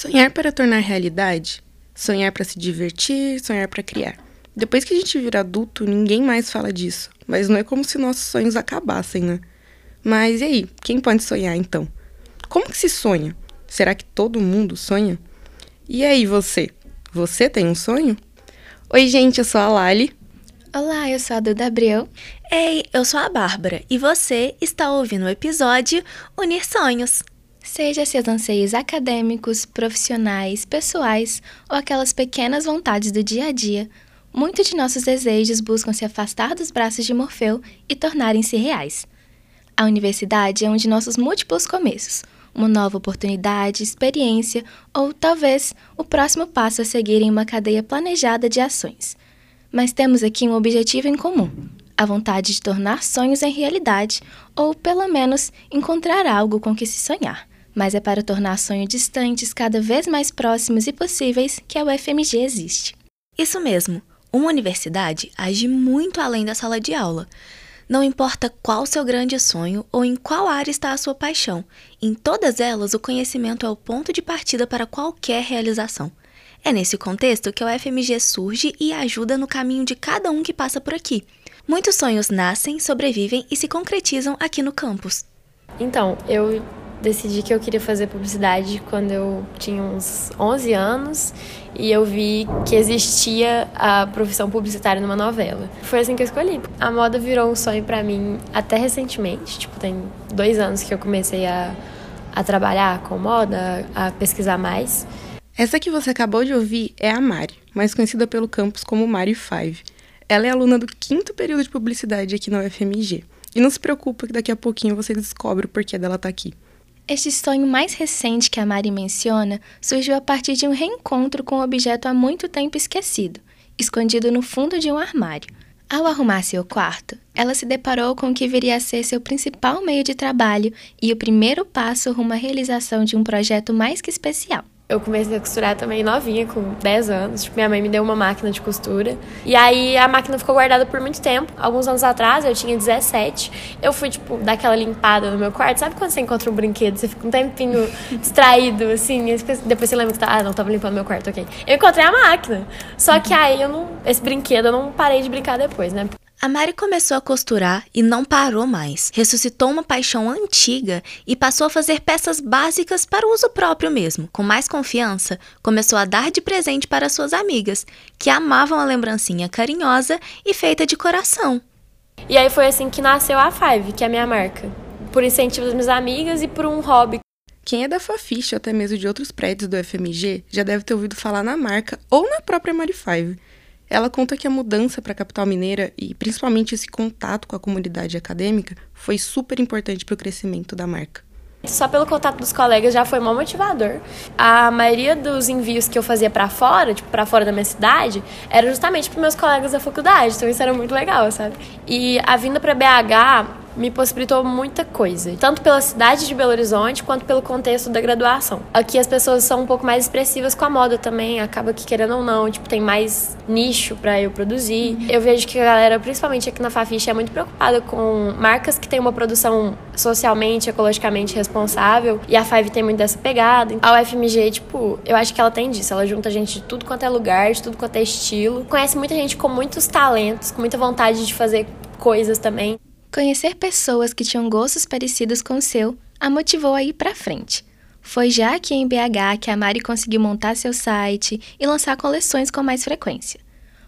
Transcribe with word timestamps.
Sonhar 0.00 0.30
para 0.30 0.52
tornar 0.52 0.78
realidade? 0.78 1.60
Sonhar 1.92 2.30
para 2.30 2.44
se 2.44 2.56
divertir, 2.56 3.40
sonhar 3.40 3.66
para 3.66 3.82
criar. 3.82 4.16
Depois 4.54 4.84
que 4.84 4.94
a 4.94 4.96
gente 4.96 5.18
vira 5.18 5.40
adulto, 5.40 5.84
ninguém 5.84 6.22
mais 6.22 6.52
fala 6.52 6.72
disso. 6.72 7.10
Mas 7.26 7.48
não 7.48 7.56
é 7.56 7.64
como 7.64 7.82
se 7.82 7.98
nossos 7.98 8.22
sonhos 8.22 8.54
acabassem, 8.54 9.24
né? 9.24 9.40
Mas 10.04 10.40
e 10.40 10.44
aí, 10.44 10.66
quem 10.84 11.00
pode 11.00 11.24
sonhar 11.24 11.56
então? 11.56 11.88
Como 12.48 12.66
que 12.66 12.78
se 12.78 12.88
sonha? 12.88 13.36
Será 13.66 13.92
que 13.92 14.04
todo 14.04 14.38
mundo 14.38 14.76
sonha? 14.76 15.18
E 15.88 16.04
aí, 16.04 16.26
você? 16.26 16.70
Você 17.12 17.50
tem 17.50 17.66
um 17.66 17.74
sonho? 17.74 18.16
Oi, 18.90 19.08
gente, 19.08 19.38
eu 19.38 19.44
sou 19.44 19.60
a 19.60 19.68
Lali. 19.68 20.16
Olá, 20.72 21.10
eu 21.10 21.18
sou 21.18 21.38
a 21.38 21.40
Duda 21.40 21.66
Abreu. 21.66 22.08
Ei, 22.52 22.84
eu 22.92 23.04
sou 23.04 23.18
a 23.18 23.28
Bárbara 23.28 23.82
e 23.90 23.98
você 23.98 24.54
está 24.60 24.92
ouvindo 24.92 25.24
o 25.24 25.28
episódio 25.28 26.04
Unir 26.36 26.64
Sonhos. 26.64 27.24
Seja 27.70 28.06
seus 28.06 28.26
anseios 28.26 28.72
acadêmicos, 28.72 29.66
profissionais, 29.66 30.64
pessoais 30.64 31.42
ou 31.70 31.76
aquelas 31.76 32.14
pequenas 32.14 32.64
vontades 32.64 33.12
do 33.12 33.22
dia 33.22 33.48
a 33.48 33.52
dia, 33.52 33.90
muitos 34.32 34.68
de 34.68 34.74
nossos 34.74 35.02
desejos 35.04 35.60
buscam 35.60 35.92
se 35.92 36.02
afastar 36.02 36.54
dos 36.54 36.70
braços 36.70 37.04
de 37.04 37.12
Morfeu 37.12 37.60
e 37.86 37.94
tornarem-se 37.94 38.56
reais. 38.56 39.06
A 39.76 39.84
universidade 39.84 40.64
é 40.64 40.70
um 40.70 40.76
de 40.76 40.88
nossos 40.88 41.18
múltiplos 41.18 41.66
começos, 41.66 42.24
uma 42.54 42.66
nova 42.66 42.96
oportunidade, 42.96 43.82
experiência 43.82 44.64
ou 44.92 45.12
talvez 45.12 45.74
o 45.94 46.02
próximo 46.02 46.46
passo 46.46 46.80
a 46.80 46.86
seguir 46.86 47.20
em 47.20 47.30
uma 47.30 47.44
cadeia 47.44 47.82
planejada 47.82 48.48
de 48.48 48.60
ações. 48.60 49.14
Mas 49.70 49.92
temos 49.92 50.24
aqui 50.24 50.48
um 50.48 50.54
objetivo 50.54 51.06
em 51.06 51.16
comum: 51.16 51.50
a 51.96 52.06
vontade 52.06 52.54
de 52.54 52.62
tornar 52.62 53.04
sonhos 53.04 53.42
em 53.42 53.52
realidade 53.52 54.22
ou, 54.56 54.74
pelo 54.74 55.06
menos, 55.06 55.52
encontrar 55.70 56.26
algo 56.26 56.58
com 56.58 56.74
que 56.74 56.86
se 56.86 56.98
sonhar 56.98 57.47
mas 57.78 57.94
é 57.94 58.00
para 58.00 58.24
tornar 58.24 58.58
sonhos 58.58 58.88
distantes 58.88 59.54
cada 59.54 59.80
vez 59.80 60.04
mais 60.08 60.32
próximos 60.32 60.88
e 60.88 60.92
possíveis 60.92 61.60
que 61.68 61.78
a 61.78 61.84
UFMG 61.84 62.42
existe. 62.42 62.96
Isso 63.38 63.60
mesmo, 63.60 64.02
uma 64.32 64.48
universidade 64.48 65.30
age 65.38 65.68
muito 65.68 66.20
além 66.20 66.44
da 66.44 66.56
sala 66.56 66.80
de 66.80 66.92
aula. 66.92 67.28
Não 67.88 68.02
importa 68.02 68.52
qual 68.60 68.84
seu 68.84 69.04
grande 69.04 69.38
sonho 69.38 69.86
ou 69.92 70.04
em 70.04 70.16
qual 70.16 70.48
área 70.48 70.72
está 70.72 70.90
a 70.90 70.96
sua 70.96 71.14
paixão, 71.14 71.64
em 72.02 72.14
todas 72.14 72.58
elas 72.58 72.94
o 72.94 72.98
conhecimento 72.98 73.64
é 73.64 73.70
o 73.70 73.76
ponto 73.76 74.12
de 74.12 74.20
partida 74.20 74.66
para 74.66 74.84
qualquer 74.84 75.44
realização. 75.44 76.10
É 76.64 76.72
nesse 76.72 76.98
contexto 76.98 77.52
que 77.52 77.62
a 77.62 77.76
UFMG 77.76 78.18
surge 78.18 78.74
e 78.80 78.92
ajuda 78.92 79.38
no 79.38 79.46
caminho 79.46 79.84
de 79.84 79.94
cada 79.94 80.32
um 80.32 80.42
que 80.42 80.52
passa 80.52 80.80
por 80.80 80.94
aqui. 80.94 81.24
Muitos 81.64 81.94
sonhos 81.94 82.28
nascem, 82.28 82.80
sobrevivem 82.80 83.46
e 83.48 83.54
se 83.54 83.68
concretizam 83.68 84.36
aqui 84.40 84.64
no 84.64 84.72
campus. 84.72 85.24
Então, 85.78 86.18
eu 86.28 86.60
decidi 87.00 87.42
que 87.42 87.52
eu 87.52 87.60
queria 87.60 87.80
fazer 87.80 88.06
publicidade 88.06 88.82
quando 88.90 89.12
eu 89.12 89.44
tinha 89.58 89.82
uns 89.82 90.30
11 90.38 90.72
anos 90.72 91.34
e 91.74 91.90
eu 91.90 92.04
vi 92.04 92.46
que 92.66 92.74
existia 92.74 93.68
a 93.74 94.06
profissão 94.06 94.50
publicitária 94.50 95.00
numa 95.00 95.16
novela. 95.16 95.68
Foi 95.82 96.00
assim 96.00 96.16
que 96.16 96.22
eu 96.22 96.26
escolhi. 96.26 96.60
A 96.80 96.90
moda 96.90 97.18
virou 97.18 97.50
um 97.50 97.54
sonho 97.54 97.84
para 97.84 98.02
mim 98.02 98.38
até 98.52 98.76
recentemente, 98.76 99.58
tipo, 99.58 99.78
tem 99.78 100.02
dois 100.34 100.58
anos 100.58 100.82
que 100.82 100.92
eu 100.92 100.98
comecei 100.98 101.46
a, 101.46 101.74
a 102.34 102.42
trabalhar 102.42 103.02
com 103.02 103.18
moda, 103.18 103.86
a 103.94 104.10
pesquisar 104.10 104.58
mais. 104.58 105.06
Essa 105.56 105.80
que 105.80 105.90
você 105.90 106.10
acabou 106.10 106.44
de 106.44 106.54
ouvir 106.54 106.94
é 106.98 107.10
a 107.10 107.20
Mari, 107.20 107.54
mais 107.74 107.94
conhecida 107.94 108.26
pelo 108.26 108.48
campus 108.48 108.84
como 108.84 109.06
Mari 109.06 109.34
Five. 109.34 109.82
Ela 110.28 110.46
é 110.46 110.50
aluna 110.50 110.78
do 110.78 110.86
quinto 110.86 111.32
período 111.32 111.62
de 111.62 111.70
publicidade 111.70 112.34
aqui 112.34 112.50
na 112.50 112.60
UFMG. 112.60 113.24
E 113.54 113.60
não 113.60 113.70
se 113.70 113.80
preocupa 113.80 114.26
que 114.26 114.32
daqui 114.32 114.52
a 114.52 114.56
pouquinho 114.56 114.94
você 114.94 115.14
descobre 115.14 115.66
o 115.66 115.68
porquê 115.68 115.98
dela 115.98 116.16
estar 116.16 116.28
tá 116.28 116.28
aqui. 116.28 116.52
Este 117.08 117.32
sonho 117.32 117.66
mais 117.66 117.94
recente 117.94 118.50
que 118.50 118.60
a 118.60 118.66
Mari 118.66 118.90
menciona 118.90 119.62
surgiu 119.80 120.14
a 120.14 120.20
partir 120.20 120.52
de 120.52 120.68
um 120.68 120.72
reencontro 120.72 121.42
com 121.42 121.56
um 121.56 121.62
objeto 121.62 122.06
há 122.06 122.12
muito 122.12 122.50
tempo 122.50 122.76
esquecido, 122.76 123.40
escondido 123.78 124.30
no 124.30 124.42
fundo 124.42 124.78
de 124.78 124.92
um 124.92 124.98
armário. 124.98 125.48
Ao 125.88 126.06
arrumar 126.06 126.42
seu 126.42 126.62
quarto, 126.62 127.16
ela 127.34 127.54
se 127.54 127.64
deparou 127.64 128.14
com 128.14 128.30
o 128.30 128.34
que 128.34 128.46
viria 128.46 128.76
a 128.76 128.80
ser 128.80 129.02
seu 129.04 129.22
principal 129.22 129.82
meio 129.82 130.04
de 130.04 130.14
trabalho 130.14 130.70
e 131.00 131.10
o 131.10 131.16
primeiro 131.16 131.64
passo 131.64 132.12
rumo 132.12 132.34
à 132.34 132.36
realização 132.36 133.06
de 133.06 133.16
um 133.16 133.24
projeto 133.24 133.72
mais 133.72 134.02
que 134.02 134.10
especial. 134.10 134.62
Eu 134.88 134.98
comecei 134.98 135.36
a 135.36 135.40
costurar 135.40 135.76
também 135.76 136.02
novinha, 136.02 136.46
com 136.46 136.72
10 136.82 137.10
anos. 137.10 137.44
Tipo, 137.44 137.56
minha 137.56 137.68
mãe 137.68 137.82
me 137.82 137.90
deu 137.90 138.02
uma 138.02 138.16
máquina 138.16 138.50
de 138.50 138.58
costura. 138.58 139.18
E 139.44 139.54
aí 139.54 139.98
a 139.98 140.08
máquina 140.08 140.38
ficou 140.38 140.54
guardada 140.54 140.86
por 140.86 140.98
muito 140.98 141.20
tempo. 141.20 141.52
Alguns 141.58 141.86
anos 141.86 142.02
atrás, 142.02 142.46
eu 142.46 142.54
tinha 142.54 142.74
17. 142.74 143.76
Eu 143.82 143.92
fui, 143.92 144.08
tipo, 144.08 144.38
dar 144.38 144.52
aquela 144.52 144.74
limpada 144.74 145.30
no 145.30 145.36
meu 145.36 145.52
quarto. 145.52 145.76
Sabe 145.76 145.94
quando 145.94 146.10
você 146.10 146.22
encontra 146.22 146.50
um 146.50 146.54
brinquedo? 146.54 146.96
Você 146.96 147.06
fica 147.06 147.28
um 147.28 147.30
tempinho 147.30 147.86
distraído, 148.18 148.84
assim. 148.84 149.26
depois 149.66 149.90
você 149.90 149.94
lembra 149.94 150.14
que 150.14 150.18
tá, 150.20 150.26
ah, 150.26 150.42
não, 150.42 150.54
tava 150.54 150.70
limpando 150.70 150.94
meu 150.94 151.04
quarto, 151.04 151.28
ok. 151.28 151.46
Eu 151.66 151.76
encontrei 151.76 152.06
a 152.06 152.10
máquina. 152.10 152.66
Só 152.96 153.20
que 153.20 153.34
aí 153.34 153.60
eu 153.60 153.68
não. 153.68 153.90
Esse 154.06 154.22
brinquedo 154.22 154.68
eu 154.68 154.72
não 154.72 154.90
parei 154.90 155.20
de 155.20 155.28
brincar 155.28 155.58
depois, 155.58 155.92
né? 155.92 156.08
A 156.40 156.48
Mari 156.48 156.72
começou 156.72 157.16
a 157.16 157.20
costurar 157.20 157.84
e 157.92 158.00
não 158.00 158.24
parou 158.24 158.64
mais. 158.64 159.10
Ressuscitou 159.12 159.68
uma 159.70 159.82
paixão 159.82 160.30
antiga 160.30 161.02
e 161.26 161.34
passou 161.34 161.66
a 161.66 161.70
fazer 161.70 162.00
peças 162.00 162.38
básicas 162.38 163.04
para 163.04 163.26
o 163.26 163.34
uso 163.34 163.50
próprio 163.50 163.90
mesmo. 163.90 164.28
Com 164.32 164.44
mais 164.44 164.68
confiança, 164.68 165.36
começou 165.60 165.98
a 165.98 166.04
dar 166.04 166.30
de 166.30 166.40
presente 166.40 166.86
para 166.86 167.08
suas 167.08 167.32
amigas, 167.32 167.84
que 168.16 168.30
amavam 168.30 168.78
a 168.78 168.84
lembrancinha 168.84 169.48
carinhosa 169.48 170.20
e 170.46 170.54
feita 170.54 170.86
de 170.86 170.96
coração. 170.96 171.60
E 172.28 172.38
aí 172.38 172.48
foi 172.48 172.68
assim 172.68 172.88
que 172.88 173.02
nasceu 173.02 173.36
a 173.36 173.50
Five, 173.50 173.92
que 173.92 174.04
é 174.04 174.06
a 174.06 174.10
minha 174.10 174.26
marca. 174.26 174.70
Por 175.10 175.24
incentivo 175.24 175.66
das 175.66 175.74
minhas 175.74 175.88
amigas 175.88 176.40
e 176.40 176.46
por 176.46 176.66
um 176.66 176.78
hobby. 176.78 177.18
Quem 177.64 177.82
é 177.82 177.88
da 177.88 177.98
Fafiche 177.98 178.54
ou 178.54 178.58
até 178.58 178.72
mesmo 178.72 178.96
de 178.96 179.08
outros 179.08 179.32
prédios 179.32 179.68
do 179.68 179.76
FMG 179.76 180.44
já 180.48 180.62
deve 180.62 180.84
ter 180.84 180.94
ouvido 180.94 181.16
falar 181.16 181.42
na 181.42 181.56
marca 181.56 181.98
ou 182.08 182.30
na 182.30 182.40
própria 182.40 182.72
Mari 182.72 182.92
Five. 182.92 183.40
Ela 183.90 184.10
conta 184.10 184.36
que 184.36 184.46
a 184.46 184.50
mudança 184.50 185.00
para 185.00 185.12
a 185.12 185.14
capital 185.14 185.46
mineira 185.46 185.92
e 185.96 186.14
principalmente 186.14 186.74
esse 186.74 186.88
contato 186.88 187.48
com 187.48 187.56
a 187.56 187.60
comunidade 187.60 188.16
acadêmica 188.16 188.76
foi 188.92 189.16
super 189.18 189.58
importante 189.58 190.04
para 190.04 190.14
o 190.14 190.16
crescimento 190.16 190.76
da 190.76 190.86
marca. 190.86 191.22
Só 191.64 191.88
pelo 191.88 192.06
contato 192.06 192.38
dos 192.38 192.52
colegas 192.52 192.94
já 192.94 193.04
foi 193.04 193.18
mó 193.18 193.34
motivador. 193.34 194.00
A 194.36 194.70
maioria 194.70 195.16
dos 195.16 195.48
envios 195.48 195.88
que 195.88 195.98
eu 195.98 196.02
fazia 196.02 196.30
para 196.30 196.48
fora, 196.48 196.94
tipo, 196.94 197.08
para 197.10 197.26
fora 197.26 197.44
da 197.44 197.50
minha 197.50 197.64
cidade, 197.64 198.22
era 198.48 198.68
justamente 198.68 199.10
para 199.10 199.20
meus 199.20 199.34
colegas 199.34 199.72
da 199.72 199.80
faculdade, 199.80 200.36
então 200.36 200.48
isso 200.48 200.62
era 200.62 200.72
muito 200.72 200.94
legal, 200.94 201.30
sabe? 201.32 201.56
E 201.86 202.20
a 202.24 202.36
vinda 202.36 202.60
para 202.60 202.74
BH 202.74 203.67
me 203.78 203.90
possibilitou 203.90 204.42
muita 204.42 204.84
coisa, 204.84 205.34
tanto 205.38 205.62
pela 205.62 205.80
cidade 205.80 206.26
de 206.26 206.34
Belo 206.34 206.50
Horizonte 206.50 207.02
quanto 207.04 207.24
pelo 207.24 207.40
contexto 207.40 207.88
da 207.88 208.00
graduação. 208.00 208.60
Aqui 208.74 208.98
as 208.98 209.06
pessoas 209.06 209.44
são 209.44 209.62
um 209.62 209.66
pouco 209.66 209.86
mais 209.86 210.04
expressivas 210.04 210.54
com 210.54 210.64
a 210.64 210.70
moda 210.70 210.98
também, 210.98 211.40
acaba 211.40 211.72
que 211.72 211.86
querendo 211.86 212.16
ou 212.16 212.22
não, 212.22 212.50
tipo, 212.50 212.68
tem 212.68 212.80
mais 212.80 213.36
nicho 213.48 213.94
para 213.96 214.20
eu 214.20 214.30
produzir. 214.30 214.98
Eu 215.08 215.20
vejo 215.20 215.46
que 215.46 215.58
a 215.58 215.64
galera, 215.64 216.00
principalmente 216.00 216.48
aqui 216.48 216.60
na 216.60 216.70
Fafiche, 216.70 217.08
é 217.08 217.14
muito 217.14 217.30
preocupada 217.30 217.80
com 217.80 218.34
marcas 218.36 218.78
que 218.78 218.88
têm 218.88 218.98
uma 218.98 219.12
produção 219.12 219.78
socialmente, 219.94 220.68
ecologicamente 220.68 221.34
responsável, 221.34 222.20
e 222.28 222.36
a 222.36 222.44
Five 222.44 222.70
tem 222.70 222.82
muito 222.82 222.98
dessa 222.98 223.18
pegada. 223.18 223.76
A 223.80 224.00
UFMG, 224.00 224.50
tipo, 224.50 224.98
eu 225.04 225.16
acho 225.16 225.32
que 225.32 225.40
ela 225.40 225.50
tem 225.50 225.70
disso, 225.70 225.92
ela 225.92 226.06
junta 226.06 226.30
gente 226.30 226.54
de 226.54 226.62
tudo 226.62 226.84
quanto 226.84 227.04
é 227.04 227.08
lugar, 227.08 227.52
de 227.52 227.62
tudo 227.62 227.76
quanto 227.76 227.96
é 227.96 228.02
estilo. 228.02 228.64
Conhece 228.64 228.98
muita 228.98 229.14
gente 229.14 229.36
com 229.36 229.48
muitos 229.48 229.86
talentos, 229.86 230.50
com 230.50 230.60
muita 230.60 230.76
vontade 230.76 231.24
de 231.24 231.32
fazer 231.32 231.66
coisas 231.98 232.38
também. 232.38 232.78
Conhecer 233.18 233.56
pessoas 233.56 234.12
que 234.12 234.22
tinham 234.22 234.48
gostos 234.48 234.86
parecidos 234.86 235.42
com 235.42 235.54
o 235.54 235.60
seu 235.60 235.98
a 236.20 236.30
motivou 236.30 236.72
a 236.72 236.84
ir 236.84 236.92
para 236.92 237.16
frente. 237.16 237.64
Foi 238.00 238.30
já 238.30 238.54
aqui 238.54 238.72
em 238.72 238.86
BH 238.86 239.40
que 239.40 239.50
a 239.50 239.56
Mari 239.56 239.80
conseguiu 239.80 240.20
montar 240.20 240.54
seu 240.54 240.72
site 240.72 241.40
e 241.58 241.66
lançar 241.66 241.96
coleções 241.96 242.48
com 242.48 242.62
mais 242.62 242.84
frequência. 242.84 243.40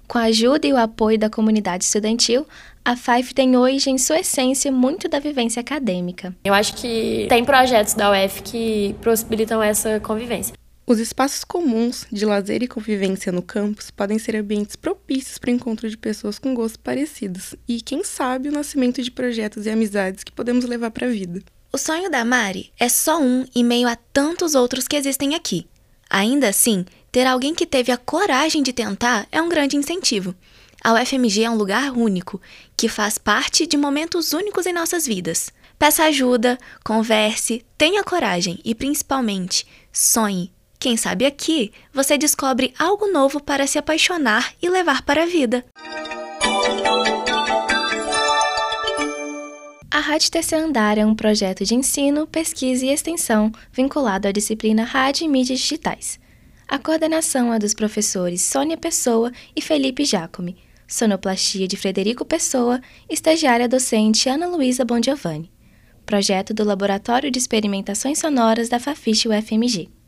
Com 0.08 0.19
a 0.19 0.22
ajuda 0.22 0.66
e 0.66 0.72
o 0.72 0.76
apoio 0.76 1.16
da 1.16 1.30
comunidade 1.30 1.84
estudantil, 1.84 2.44
a 2.84 2.96
Five 2.96 3.32
tem 3.32 3.56
hoje, 3.56 3.88
em 3.88 3.98
sua 3.98 4.19
essência, 4.19 4.72
muito 4.72 5.08
da 5.08 5.20
vivência 5.20 5.60
acadêmica. 5.60 6.34
Eu 6.42 6.52
acho 6.52 6.74
que 6.74 7.26
tem 7.28 7.44
projetos 7.44 7.94
da 7.94 8.10
UF 8.10 8.42
que 8.42 8.96
possibilitam 9.00 9.62
essa 9.62 10.00
convivência. 10.00 10.54
Os 10.90 10.98
espaços 10.98 11.44
comuns 11.44 12.04
de 12.10 12.26
lazer 12.26 12.64
e 12.64 12.66
convivência 12.66 13.31
no 13.31 13.42
campus 13.42 13.92
podem 13.92 14.19
ser 14.19 14.34
ambientes 14.34 14.75
propícios 14.75 15.38
para 15.38 15.52
o 15.52 15.54
encontro 15.54 15.88
de 15.88 15.96
pessoas 15.96 16.37
com 16.37 16.52
gostos 16.52 16.78
parecidos 16.78 17.54
e, 17.69 17.81
quem 17.81 18.02
sabe, 18.02 18.48
o 18.48 18.52
nascimento 18.52 19.00
de 19.00 19.08
projetos 19.08 19.66
e 19.66 19.70
amizades 19.70 20.25
que 20.25 20.32
podemos 20.32 20.64
levar 20.64 20.90
para 20.90 21.06
a 21.06 21.10
vida. 21.10 21.44
O 21.72 21.78
sonho 21.78 22.10
da 22.10 22.25
Mari 22.25 22.72
é 22.76 22.88
só 22.88 23.22
um 23.22 23.46
em 23.54 23.62
meio 23.62 23.87
a 23.87 23.94
tantos 23.94 24.56
outros 24.56 24.88
que 24.88 24.96
existem 24.96 25.37
aqui. 25.37 25.64
Ainda 26.10 26.48
assim, 26.48 26.84
ter 27.12 27.25
alguém 27.25 27.54
que 27.54 27.66
teve 27.66 27.93
a 27.93 27.96
coragem 27.96 28.60
de 28.60 28.72
tentar 28.72 29.28
é 29.31 29.40
um 29.40 29.48
grande 29.48 29.76
incentivo. 29.76 30.34
A 30.82 30.94
UFMG 30.94 31.44
é 31.44 31.50
um 31.50 31.56
lugar 31.56 31.93
único, 31.93 32.40
que 32.76 32.88
faz 32.88 33.16
parte 33.16 33.64
de 33.64 33.76
momentos 33.76 34.32
únicos 34.32 34.66
em 34.66 34.72
nossas 34.72 35.06
vidas. 35.06 35.52
Peça 35.78 36.02
ajuda, 36.02 36.58
converse, 36.82 37.64
tenha 37.78 38.02
coragem 38.02 38.58
e, 38.64 38.75
principalmente, 38.75 39.64
sonhe 39.93 40.52
quem 40.81 40.97
sabe 40.97 41.27
aqui 41.27 41.71
você 41.93 42.17
descobre 42.17 42.73
algo 42.79 43.12
novo 43.12 43.38
para 43.38 43.67
se 43.67 43.79
apaixonar 43.79 44.55
e 44.62 44.69
levar 44.71 45.03
para 45.03 45.25
a 45.25 45.27
vida. 45.27 45.62
A 49.91 50.00
Rádio 50.00 50.31
Terceiro 50.31 50.65
Andar 50.65 50.97
é 50.97 51.05
um 51.05 51.15
projeto 51.15 51.65
de 51.65 51.75
ensino, 51.75 52.27
pesquisa 52.27 52.87
e 52.87 52.88
extensão 52.88 53.53
vinculado 53.71 54.27
à 54.27 54.32
disciplina 54.32 54.82
Rádio 54.82 55.27
e 55.27 55.29
Mídias 55.29 55.61
Digitais. 55.61 56.19
A 56.67 56.79
coordenação 56.79 57.53
é 57.53 57.59
dos 57.59 57.75
professores 57.75 58.41
Sônia 58.41 58.79
Pessoa 58.79 59.31
e 59.55 59.61
Felipe 59.61 60.05
Jacome, 60.05 60.56
sonoplastia 60.88 61.69
de 61.69 61.77
Frederico 61.77 62.25
Pessoa, 62.25 62.81
estagiária 63.09 63.69
docente 63.69 64.29
Ana 64.29 64.47
Luísa 64.47 64.85
Bongiovanni. 64.85 65.53
Projeto 66.06 66.55
do 66.55 66.65
Laboratório 66.65 67.31
de 67.31 67.38
Experimentações 67.38 68.19
Sonoras 68.19 68.69
da 68.69 68.81
Fafiche 68.81 69.29
UFMG. 69.29 70.00